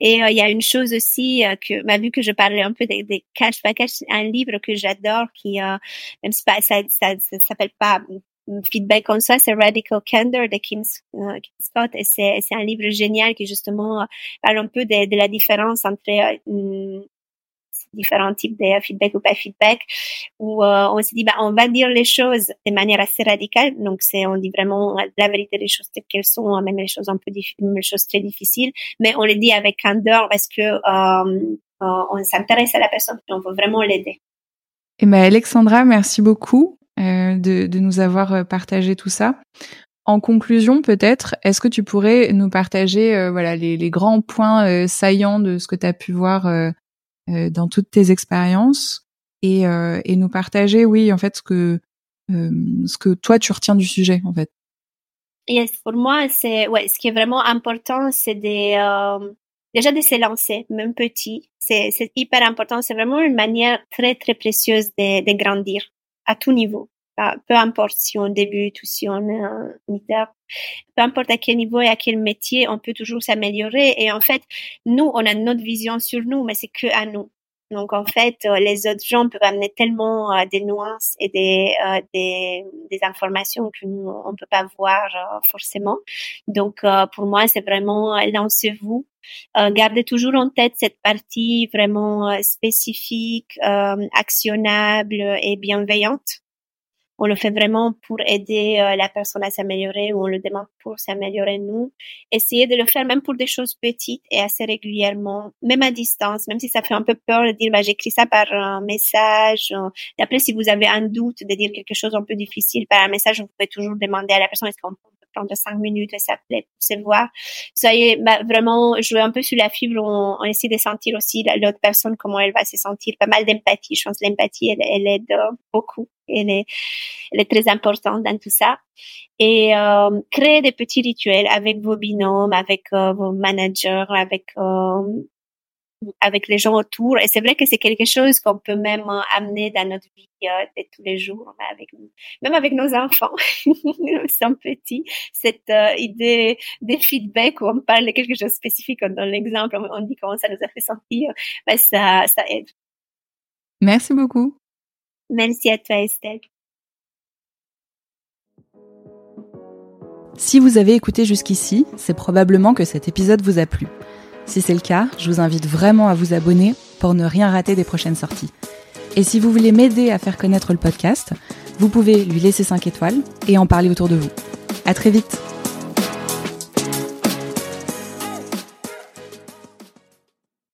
[0.02, 2.62] Et euh, il y a une chose aussi euh, que, bah, vu que je parlais
[2.64, 5.78] un peu des, des cash cash, un livre que j'adore qui, euh,
[6.24, 8.02] même si pas, ça, ça, ça, s'appelle pas
[8.72, 11.92] feedback comme ça, c'est Radical Candor de Kim, Scott.
[11.94, 14.06] Et c'est, un livre génial qui justement
[14.42, 16.02] parle un peu de, de la différence entre
[17.94, 19.80] différents types de feedback ou pas feedback,
[20.40, 23.74] où euh, on s'est dit, bah, on va dire les choses de manière assez radicale.
[23.78, 27.10] Donc, c'est, on dit vraiment la vérité des choses telles qu'elles sont, même les choses
[27.10, 30.62] un peu même les choses très difficiles, mais on les dit avec candeur parce que
[30.62, 34.22] euh, euh, on s'intéresse à la personne et on veut vraiment l'aider.
[35.00, 39.36] Eh ben, Alexandra, merci beaucoup euh, de, de nous avoir partagé tout ça.
[40.06, 44.66] En conclusion, peut-être, est-ce que tu pourrais nous partager euh, voilà les, les, grands points
[44.66, 46.72] euh, saillants de ce que tu as pu voir euh, euh,
[47.50, 49.08] dans toutes tes expériences
[49.42, 51.80] et, euh, et nous partager, oui, en fait, ce que
[52.30, 52.50] euh,
[52.86, 54.52] ce que toi tu retiens du sujet, en fait.
[55.48, 59.36] Yes, pour moi, c'est ouais, ce qui est vraiment important, c'est de
[59.74, 61.50] déjà de se lancer, même petit.
[61.60, 62.82] C'est c'est hyper important.
[62.82, 65.84] C'est vraiment une manière très très précieuse de, de grandir
[66.26, 66.90] à tout niveau.
[67.48, 70.28] Peu importe si on débute ou si on est un leader,
[70.96, 73.96] peu importe à quel niveau et à quel métier, on peut toujours s'améliorer.
[73.98, 74.42] Et en fait,
[74.86, 77.30] nous, on a notre vision sur nous, mais c'est que à nous.
[77.72, 81.74] Donc en fait, euh, les autres gens peuvent amener tellement euh, des nuances et des,
[81.88, 85.98] euh, des, des, informations que nous on peut pas voir forcément.
[86.48, 86.82] Donc
[87.16, 89.06] pour moi, c'est vraiment lancez-vous,
[89.56, 96.42] gardez toujours en tête cette partie vraiment spécifique, actionnable et bienveillante
[97.24, 100.66] on le fait vraiment pour aider euh, la personne à s'améliorer ou on le demande
[100.82, 101.94] pour s'améliorer nous.
[102.32, 106.48] Essayez de le faire même pour des choses petites et assez régulièrement, même à distance,
[106.48, 109.72] même si ça fait un peu peur de dire bah, j'écris ça par un message.
[110.18, 113.04] Et après, si vous avez un doute de dire quelque chose un peu difficile par
[113.04, 116.14] un message, vous pouvez toujours demander à la personne est-ce qu'on peut prendre cinq minutes
[116.16, 117.30] et s'appeler pour se voir.
[117.76, 120.02] Soyez bah, vraiment jouer un peu sur la fibre.
[120.04, 123.14] On, on essaie de sentir aussi l'autre personne comment elle va se sentir.
[123.20, 123.94] Pas mal d'empathie.
[123.94, 125.38] Je pense l'empathie elle, elle aide
[125.72, 126.10] beaucoup.
[126.36, 126.50] Elle
[127.40, 128.80] est, très importante dans tout ça.
[129.40, 135.02] Et euh, créer des petits rituels avec vos binômes, avec euh, vos managers, avec euh,
[136.20, 137.20] avec les gens autour.
[137.20, 139.04] Et c'est vrai que c'est quelque chose qu'on peut même
[139.36, 141.56] amener dans notre vie euh, de tous les jours,
[142.42, 143.34] même avec nos enfants,
[143.66, 145.04] ils sont petits.
[145.32, 150.02] Cette idée des feedback où on parle de quelque chose de spécifique, dans l'exemple, on
[150.02, 151.34] dit comment ça nous a fait sentir,
[151.68, 152.70] ben ça, ça aide.
[153.82, 154.61] Merci beaucoup.
[155.32, 156.42] Merci à toi, Estelle.
[160.38, 163.88] Si vous avez écouté jusqu'ici, c'est probablement que cet épisode vous a plu.
[164.46, 167.76] Si c'est le cas, je vous invite vraiment à vous abonner pour ne rien rater
[167.76, 168.52] des prochaines sorties.
[169.16, 171.34] Et si vous voulez m'aider à faire connaître le podcast,
[171.80, 174.30] vous pouvez lui laisser 5 étoiles et en parler autour de vous.
[174.86, 175.51] À très vite!